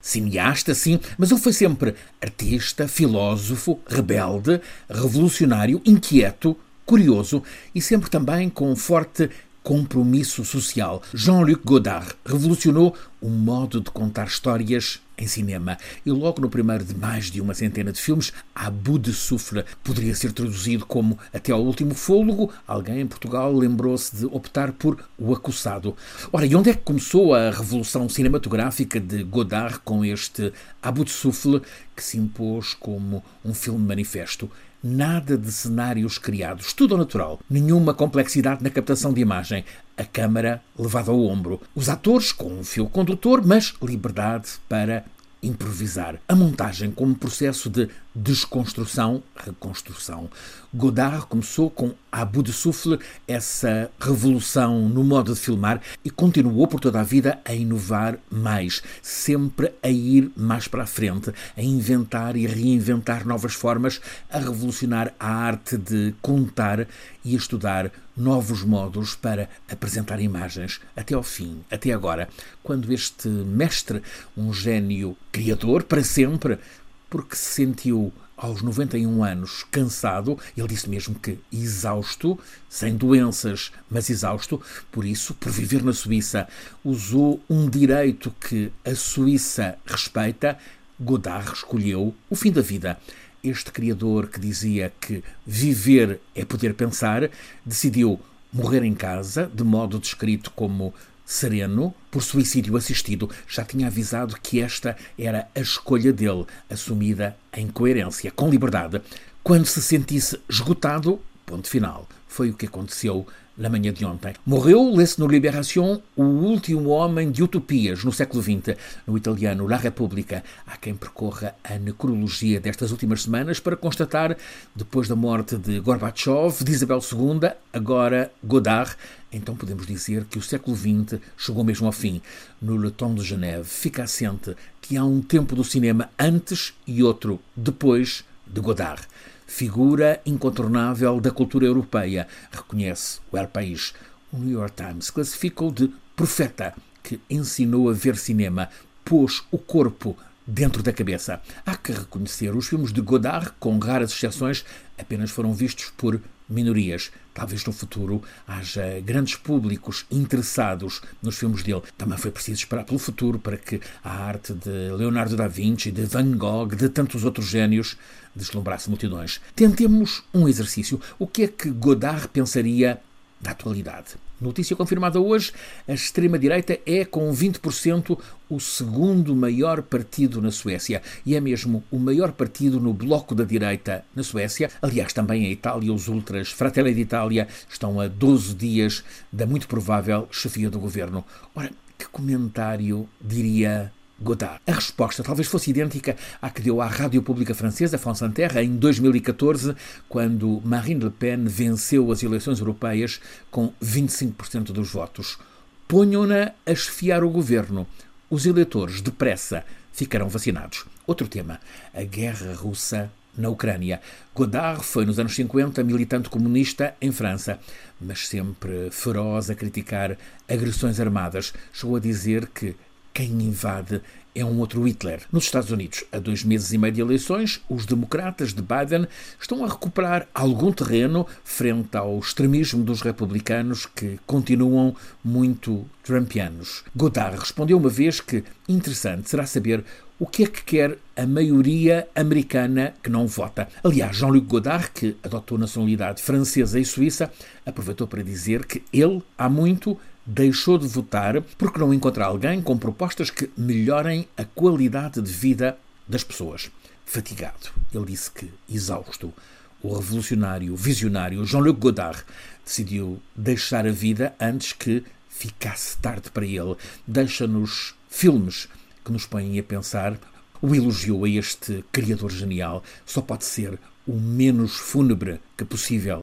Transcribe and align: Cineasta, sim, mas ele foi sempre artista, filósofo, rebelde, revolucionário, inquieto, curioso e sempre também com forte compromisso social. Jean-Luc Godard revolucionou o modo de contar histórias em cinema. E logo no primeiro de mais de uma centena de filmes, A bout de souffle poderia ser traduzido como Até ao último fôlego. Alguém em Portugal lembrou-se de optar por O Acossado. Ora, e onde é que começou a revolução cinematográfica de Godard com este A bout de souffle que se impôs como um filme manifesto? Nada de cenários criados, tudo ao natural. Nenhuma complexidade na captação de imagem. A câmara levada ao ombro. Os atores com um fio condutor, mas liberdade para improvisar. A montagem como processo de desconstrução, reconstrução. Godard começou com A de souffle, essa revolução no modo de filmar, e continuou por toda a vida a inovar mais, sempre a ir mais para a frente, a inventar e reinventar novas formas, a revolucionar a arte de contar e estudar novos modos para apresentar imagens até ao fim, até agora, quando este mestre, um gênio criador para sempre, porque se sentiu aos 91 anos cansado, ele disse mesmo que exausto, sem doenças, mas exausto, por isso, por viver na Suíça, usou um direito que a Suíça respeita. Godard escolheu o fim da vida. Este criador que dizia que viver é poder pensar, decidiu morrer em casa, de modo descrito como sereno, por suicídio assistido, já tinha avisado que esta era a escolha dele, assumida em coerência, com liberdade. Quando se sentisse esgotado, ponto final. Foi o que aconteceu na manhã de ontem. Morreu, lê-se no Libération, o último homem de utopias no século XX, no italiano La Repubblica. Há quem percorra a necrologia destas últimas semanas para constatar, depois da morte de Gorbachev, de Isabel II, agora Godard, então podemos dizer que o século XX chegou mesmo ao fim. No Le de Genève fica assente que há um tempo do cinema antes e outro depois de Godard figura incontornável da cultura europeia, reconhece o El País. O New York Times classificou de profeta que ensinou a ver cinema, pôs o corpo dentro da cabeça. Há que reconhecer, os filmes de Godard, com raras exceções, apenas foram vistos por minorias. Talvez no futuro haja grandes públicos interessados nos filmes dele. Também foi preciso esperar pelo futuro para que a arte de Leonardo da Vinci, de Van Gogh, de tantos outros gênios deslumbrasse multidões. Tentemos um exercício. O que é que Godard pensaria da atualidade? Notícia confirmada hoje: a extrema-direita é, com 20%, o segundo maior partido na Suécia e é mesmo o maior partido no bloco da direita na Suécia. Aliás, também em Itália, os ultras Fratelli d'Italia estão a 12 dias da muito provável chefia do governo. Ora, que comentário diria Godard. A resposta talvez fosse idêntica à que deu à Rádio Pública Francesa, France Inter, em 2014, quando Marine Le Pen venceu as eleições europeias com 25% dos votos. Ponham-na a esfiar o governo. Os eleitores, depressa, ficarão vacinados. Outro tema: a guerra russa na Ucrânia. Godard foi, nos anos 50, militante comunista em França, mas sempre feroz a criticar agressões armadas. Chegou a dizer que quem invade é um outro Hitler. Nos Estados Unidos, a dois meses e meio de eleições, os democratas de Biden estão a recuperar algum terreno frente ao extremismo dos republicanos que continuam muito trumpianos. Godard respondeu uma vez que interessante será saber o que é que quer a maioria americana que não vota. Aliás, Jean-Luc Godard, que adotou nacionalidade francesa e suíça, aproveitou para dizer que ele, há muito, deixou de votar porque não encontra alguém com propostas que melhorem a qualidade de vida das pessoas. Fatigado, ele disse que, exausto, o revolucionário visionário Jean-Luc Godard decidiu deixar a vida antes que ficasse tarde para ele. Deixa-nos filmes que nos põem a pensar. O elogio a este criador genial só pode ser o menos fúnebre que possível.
Cineasta, 0.00 0.74
sim, 0.76 1.00
mas 1.18 1.32
ele 1.32 1.40
foi 1.40 1.52
sempre 1.52 1.94
artista, 2.22 2.86
filósofo, 2.86 3.80
rebelde, 3.84 4.60
revolucionário, 4.88 5.82
inquieto, 5.84 6.56
curioso 6.86 7.42
e 7.74 7.82
sempre 7.82 8.08
também 8.08 8.48
com 8.48 8.74
forte 8.76 9.28
compromisso 9.60 10.44
social. 10.44 11.02
Jean-Luc 11.12 11.62
Godard 11.64 12.14
revolucionou 12.24 12.94
o 13.20 13.28
modo 13.28 13.80
de 13.80 13.90
contar 13.90 14.28
histórias 14.28 15.00
em 15.18 15.26
cinema. 15.26 15.76
E 16.04 16.10
logo 16.10 16.40
no 16.40 16.48
primeiro 16.48 16.84
de 16.84 16.94
mais 16.94 17.30
de 17.30 17.40
uma 17.40 17.54
centena 17.54 17.92
de 17.92 18.00
filmes, 18.00 18.32
A 18.54 18.70
bout 18.70 19.10
de 19.10 19.12
souffle 19.12 19.64
poderia 19.82 20.14
ser 20.14 20.32
traduzido 20.32 20.86
como 20.86 21.18
Até 21.32 21.52
ao 21.52 21.62
último 21.62 21.94
fôlego. 21.94 22.52
Alguém 22.66 23.00
em 23.00 23.06
Portugal 23.06 23.52
lembrou-se 23.52 24.14
de 24.16 24.26
optar 24.26 24.72
por 24.72 25.04
O 25.18 25.34
Acossado. 25.34 25.96
Ora, 26.32 26.46
e 26.46 26.54
onde 26.54 26.70
é 26.70 26.74
que 26.74 26.82
começou 26.82 27.34
a 27.34 27.50
revolução 27.50 28.08
cinematográfica 28.08 29.00
de 29.00 29.22
Godard 29.22 29.80
com 29.80 30.04
este 30.04 30.52
A 30.82 30.90
bout 30.90 31.10
de 31.10 31.16
souffle 31.16 31.62
que 31.94 32.02
se 32.02 32.18
impôs 32.18 32.74
como 32.74 33.22
um 33.44 33.52
filme 33.52 33.84
manifesto? 33.84 34.50
Nada 34.82 35.36
de 35.36 35.50
cenários 35.50 36.18
criados, 36.18 36.72
tudo 36.72 36.94
ao 36.94 36.98
natural. 36.98 37.40
Nenhuma 37.50 37.92
complexidade 37.92 38.62
na 38.62 38.70
captação 38.70 39.12
de 39.12 39.20
imagem. 39.20 39.64
A 39.96 40.04
câmara 40.04 40.62
levada 40.78 41.10
ao 41.10 41.20
ombro. 41.20 41.60
Os 41.74 41.88
atores 41.88 42.30
com 42.30 42.48
um 42.52 42.62
fio 42.62 42.86
condutor, 42.86 43.44
mas 43.44 43.74
liberdade 43.82 44.50
para 44.68 45.04
improvisar. 45.42 46.20
A 46.28 46.34
montagem 46.34 46.90
como 46.90 47.14
processo 47.14 47.68
de 47.70 47.88
desconstrução, 48.18 49.22
reconstrução. 49.36 50.28
Godard 50.74 51.26
começou 51.26 51.70
com 51.70 51.94
A 52.10 52.24
de 52.24 52.52
souffle, 52.52 52.98
essa 53.26 53.90
revolução 53.98 54.88
no 54.88 55.04
modo 55.04 55.32
de 55.32 55.40
filmar, 55.40 55.80
e 56.04 56.10
continuou 56.10 56.66
por 56.66 56.80
toda 56.80 57.00
a 57.00 57.04
vida 57.04 57.40
a 57.44 57.54
inovar 57.54 58.18
mais, 58.30 58.82
sempre 59.00 59.72
a 59.82 59.88
ir 59.88 60.30
mais 60.36 60.66
para 60.68 60.82
a 60.82 60.86
frente, 60.86 61.32
a 61.56 61.62
inventar 61.62 62.36
e 62.36 62.46
reinventar 62.46 63.26
novas 63.26 63.54
formas, 63.54 64.00
a 64.28 64.38
revolucionar 64.38 65.14
a 65.18 65.30
arte 65.30 65.76
de 65.78 66.14
contar 66.20 66.86
e 67.24 67.34
estudar 67.34 67.90
novos 68.16 68.62
modos 68.62 69.14
para 69.14 69.48
apresentar 69.70 70.20
imagens 70.20 70.80
até 70.96 71.14
ao 71.14 71.22
fim, 71.22 71.60
até 71.70 71.92
agora, 71.92 72.28
quando 72.62 72.92
este 72.92 73.28
mestre, 73.28 74.02
um 74.36 74.52
gênio 74.52 75.16
criador 75.30 75.84
para 75.84 76.02
sempre, 76.02 76.58
porque 77.08 77.36
se 77.36 77.64
sentiu 77.64 78.12
aos 78.38 78.62
91 78.62 79.24
anos 79.24 79.64
cansado, 79.70 80.38
ele 80.56 80.68
disse 80.68 80.88
mesmo 80.88 81.16
que 81.16 81.38
exausto, 81.52 82.38
sem 82.68 82.96
doenças, 82.96 83.72
mas 83.90 84.08
exausto, 84.08 84.62
por 84.92 85.04
isso, 85.04 85.34
por 85.34 85.50
viver 85.50 85.82
na 85.82 85.92
Suíça, 85.92 86.48
usou 86.84 87.42
um 87.50 87.68
direito 87.68 88.32
que 88.40 88.70
a 88.84 88.94
Suíça 88.94 89.76
respeita. 89.84 90.56
Godard 91.00 91.52
escolheu 91.52 92.14
o 92.30 92.36
fim 92.36 92.52
da 92.52 92.60
vida. 92.60 92.98
Este 93.42 93.70
criador 93.72 94.28
que 94.28 94.40
dizia 94.40 94.92
que 95.00 95.22
viver 95.46 96.20
é 96.34 96.44
poder 96.44 96.74
pensar, 96.74 97.28
decidiu 97.64 98.20
morrer 98.52 98.82
em 98.82 98.94
casa, 98.94 99.50
de 99.52 99.62
modo 99.62 99.98
descrito 99.98 100.50
como 100.52 100.94
sereno, 101.28 101.94
por 102.10 102.22
suicídio 102.22 102.74
assistido, 102.74 103.28
já 103.46 103.62
tinha 103.62 103.88
avisado 103.88 104.34
que 104.42 104.62
esta 104.62 104.96
era 105.18 105.46
a 105.54 105.60
escolha 105.60 106.10
dele, 106.10 106.46
assumida 106.70 107.36
em 107.52 107.68
coerência, 107.68 108.30
com 108.30 108.48
liberdade. 108.48 109.02
Quando 109.44 109.66
se 109.66 109.82
sentisse 109.82 110.40
esgotado, 110.48 111.20
ponto 111.44 111.68
final. 111.68 112.08
Foi 112.28 112.50
o 112.50 112.54
que 112.54 112.66
aconteceu 112.66 113.26
na 113.58 113.68
manhã 113.68 113.92
de 113.92 114.04
ontem. 114.04 114.34
Morreu, 114.46 114.94
lê-se 114.94 115.18
no 115.18 115.26
Libération, 115.26 116.00
o 116.14 116.22
último 116.22 116.90
homem 116.90 117.30
de 117.30 117.42
utopias 117.42 118.04
no 118.04 118.12
século 118.12 118.40
XX, 118.40 118.76
no 119.04 119.16
italiano 119.16 119.66
La 119.66 119.76
Repubblica. 119.76 120.44
Há 120.64 120.76
quem 120.76 120.94
percorra 120.94 121.56
a 121.64 121.76
necrologia 121.76 122.60
destas 122.60 122.92
últimas 122.92 123.24
semanas 123.24 123.58
para 123.58 123.76
constatar, 123.76 124.36
depois 124.76 125.08
da 125.08 125.16
morte 125.16 125.56
de 125.56 125.80
Gorbachev, 125.80 126.62
de 126.62 126.70
Isabel 126.70 127.00
II, 127.00 127.50
agora 127.72 128.30
Godard, 128.44 128.96
então 129.32 129.56
podemos 129.56 129.86
dizer 129.86 130.24
que 130.24 130.38
o 130.38 130.42
século 130.42 130.76
XX 130.76 131.20
chegou 131.36 131.64
mesmo 131.64 131.86
ao 131.86 131.92
fim. 131.92 132.22
No 132.62 132.76
Le 132.76 132.92
de 133.14 133.22
Genève 133.24 133.64
fica 133.64 134.04
assente 134.04 134.56
que 134.80 134.96
há 134.96 135.04
um 135.04 135.20
tempo 135.20 135.56
do 135.56 135.64
cinema 135.64 136.08
antes 136.18 136.72
e 136.86 137.02
outro 137.02 137.40
depois 137.56 138.24
de 138.46 138.60
Godard 138.60 139.06
figura 139.48 140.20
incontornável 140.26 141.18
da 141.20 141.32
cultura 141.32 141.64
europeia, 141.64 142.28
reconhece 142.52 143.18
o 143.32 143.36
El 143.36 143.48
País. 143.48 143.94
O 144.30 144.36
New 144.36 144.52
York 144.52 144.74
Times 144.76 145.10
classificou 145.10 145.72
de 145.72 145.90
profeta 146.14 146.74
que 147.02 147.18
ensinou 147.30 147.88
a 147.88 147.94
ver 147.94 148.16
cinema, 148.16 148.68
pôs 149.04 149.42
o 149.50 149.56
corpo 149.56 150.16
dentro 150.48 150.82
da 150.82 150.92
cabeça. 150.92 151.42
Há 151.64 151.76
que 151.76 151.92
reconhecer, 151.92 152.56
os 152.56 152.66
filmes 152.66 152.90
de 152.90 153.02
Godard, 153.02 153.52
com 153.60 153.78
raras 153.78 154.10
exceções, 154.10 154.64
apenas 154.98 155.30
foram 155.30 155.52
vistos 155.52 155.92
por 155.94 156.18
minorias. 156.48 157.10
Talvez 157.34 157.64
no 157.66 157.72
futuro 157.72 158.22
haja 158.46 158.98
grandes 159.00 159.36
públicos 159.36 160.06
interessados 160.10 161.02
nos 161.22 161.36
filmes 161.36 161.62
dele. 161.62 161.82
Também 161.98 162.16
foi 162.16 162.30
preciso 162.30 162.60
esperar 162.60 162.84
pelo 162.84 162.98
futuro 162.98 163.38
para 163.38 163.58
que 163.58 163.80
a 164.02 164.24
arte 164.24 164.54
de 164.54 164.90
Leonardo 164.96 165.36
da 165.36 165.46
Vinci, 165.46 165.90
de 165.90 166.06
Van 166.06 166.32
Gogh, 166.36 166.74
de 166.74 166.88
tantos 166.88 167.24
outros 167.24 167.46
gênios 167.46 167.96
deslumbrasse 168.34 168.88
multidões. 168.88 169.40
Tentemos 169.54 170.22
um 170.32 170.48
exercício. 170.48 171.00
O 171.18 171.26
que 171.26 171.42
é 171.42 171.48
que 171.48 171.70
Godard 171.70 172.28
pensaria 172.28 172.98
da 173.40 173.52
atualidade? 173.52 174.16
Notícia 174.40 174.76
confirmada 174.76 175.20
hoje: 175.20 175.52
a 175.86 175.92
extrema-direita 175.92 176.78
é, 176.86 177.04
com 177.04 177.32
20%, 177.32 178.18
o 178.48 178.60
segundo 178.60 179.34
maior 179.34 179.82
partido 179.82 180.40
na 180.40 180.50
Suécia 180.50 181.02
e 181.26 181.34
é 181.34 181.40
mesmo 181.40 181.82
o 181.90 181.98
maior 181.98 182.32
partido 182.32 182.80
no 182.80 182.92
bloco 182.92 183.34
da 183.34 183.44
direita 183.44 184.04
na 184.14 184.22
Suécia. 184.22 184.70
Aliás, 184.80 185.12
também 185.12 185.44
em 185.44 185.52
Itália, 185.52 185.92
os 185.92 186.08
ultras 186.08 186.50
Fratelli 186.50 186.94
d'Italia 186.94 187.48
estão 187.68 188.00
a 188.00 188.06
12 188.06 188.54
dias 188.54 189.04
da 189.32 189.46
muito 189.46 189.66
provável 189.66 190.28
chefia 190.30 190.70
do 190.70 190.78
governo. 190.78 191.24
Ora, 191.54 191.70
que 191.98 192.06
comentário 192.06 193.08
diria 193.20 193.92
Godard. 194.20 194.60
A 194.66 194.72
resposta 194.72 195.22
talvez 195.22 195.48
fosse 195.48 195.70
idêntica 195.70 196.16
à 196.42 196.50
que 196.50 196.62
deu 196.62 196.80
à 196.80 196.86
Rádio 196.86 197.22
Pública 197.22 197.54
Francesa, 197.54 197.98
France 197.98 198.24
Inter, 198.24 198.56
em 198.58 198.76
2014, 198.76 199.74
quando 200.08 200.60
Marine 200.64 201.04
Le 201.04 201.10
Pen 201.10 201.44
venceu 201.44 202.10
as 202.10 202.22
eleições 202.22 202.58
europeias 202.58 203.20
com 203.50 203.72
25% 203.82 204.72
dos 204.72 204.90
votos. 204.90 205.38
Ponham-na 205.86 206.52
a 206.66 206.72
esfiar 206.72 207.22
o 207.22 207.30
governo. 207.30 207.86
Os 208.28 208.44
eleitores, 208.44 209.00
depressa, 209.00 209.64
ficarão 209.92 210.28
vacinados. 210.28 210.84
Outro 211.06 211.26
tema: 211.26 211.60
a 211.94 212.02
guerra 212.02 212.52
russa 212.54 213.10
na 213.38 213.48
Ucrânia. 213.48 214.00
Godard 214.34 214.84
foi, 214.84 215.06
nos 215.06 215.18
anos 215.18 215.34
50, 215.34 215.82
militante 215.84 216.28
comunista 216.28 216.94
em 217.00 217.12
França, 217.12 217.58
mas 218.00 218.26
sempre 218.26 218.90
feroz 218.90 219.48
a 219.48 219.54
criticar 219.54 220.18
agressões 220.48 220.98
armadas. 220.98 221.54
Chegou 221.72 221.96
a 221.96 222.00
dizer 222.00 222.48
que 222.48 222.74
quem 223.18 223.32
invade 223.42 224.00
é 224.32 224.44
um 224.44 224.60
outro 224.60 224.86
Hitler. 224.86 225.22
Nos 225.32 225.42
Estados 225.42 225.72
Unidos, 225.72 226.04
a 226.12 226.20
dois 226.20 226.44
meses 226.44 226.72
e 226.72 226.78
meio 226.78 226.92
de 226.94 227.00
eleições, 227.00 227.60
os 227.68 227.84
democratas 227.84 228.54
de 228.54 228.62
Biden 228.62 229.08
estão 229.40 229.64
a 229.64 229.68
recuperar 229.68 230.28
algum 230.32 230.70
terreno 230.70 231.26
frente 231.42 231.96
ao 231.96 232.16
extremismo 232.20 232.84
dos 232.84 233.02
republicanos 233.02 233.86
que 233.86 234.20
continuam 234.24 234.94
muito 235.24 235.84
trumpianos. 236.04 236.84
Godard 236.94 237.40
respondeu 237.40 237.76
uma 237.76 237.88
vez 237.88 238.20
que 238.20 238.44
interessante 238.68 239.28
será 239.28 239.44
saber 239.46 239.84
o 240.16 240.24
que 240.24 240.44
é 240.44 240.46
que 240.46 240.62
quer 240.62 240.98
a 241.16 241.26
maioria 241.26 242.06
americana 242.14 242.94
que 243.02 243.10
não 243.10 243.26
vota. 243.26 243.66
Aliás, 243.82 244.16
Jean-Luc 244.16 244.46
Godard, 244.46 244.90
que 244.92 245.16
adotou 245.24 245.58
nacionalidade 245.58 246.22
francesa 246.22 246.78
e 246.78 246.84
suíça, 246.84 247.32
aproveitou 247.66 248.06
para 248.06 248.22
dizer 248.22 248.64
que 248.64 248.82
ele, 248.92 249.22
há 249.36 249.48
muito, 249.48 249.98
deixou 250.30 250.76
de 250.76 250.86
votar 250.86 251.40
porque 251.56 251.78
não 251.78 251.94
encontra 251.94 252.26
alguém 252.26 252.60
com 252.60 252.76
propostas 252.76 253.30
que 253.30 253.50
melhorem 253.56 254.28
a 254.36 254.44
qualidade 254.44 255.22
de 255.22 255.32
vida 255.32 255.78
das 256.06 256.22
pessoas. 256.22 256.70
Fatigado, 257.06 257.70
ele 257.94 258.04
disse 258.04 258.30
que, 258.30 258.50
exausto, 258.68 259.32
o 259.82 259.94
revolucionário 259.94 260.76
visionário 260.76 261.46
Jean-Luc 261.46 261.80
Godard 261.80 262.22
decidiu 262.62 263.22
deixar 263.34 263.86
a 263.86 263.90
vida 263.90 264.34
antes 264.38 264.74
que 264.74 265.02
ficasse 265.30 265.96
tarde 265.96 266.30
para 266.30 266.44
ele. 266.44 266.76
Deixa-nos 267.06 267.94
filmes 268.10 268.68
que 269.02 269.10
nos 269.10 269.24
põem 269.24 269.58
a 269.58 269.62
pensar. 269.62 270.18
O 270.60 270.74
elogio 270.74 271.24
a 271.24 271.28
este 271.28 271.82
criador 271.90 272.30
genial 272.30 272.84
só 273.06 273.22
pode 273.22 273.46
ser 273.46 273.78
o 274.06 274.12
menos 274.12 274.76
fúnebre 274.76 275.40
que 275.56 275.64
possível. 275.64 276.16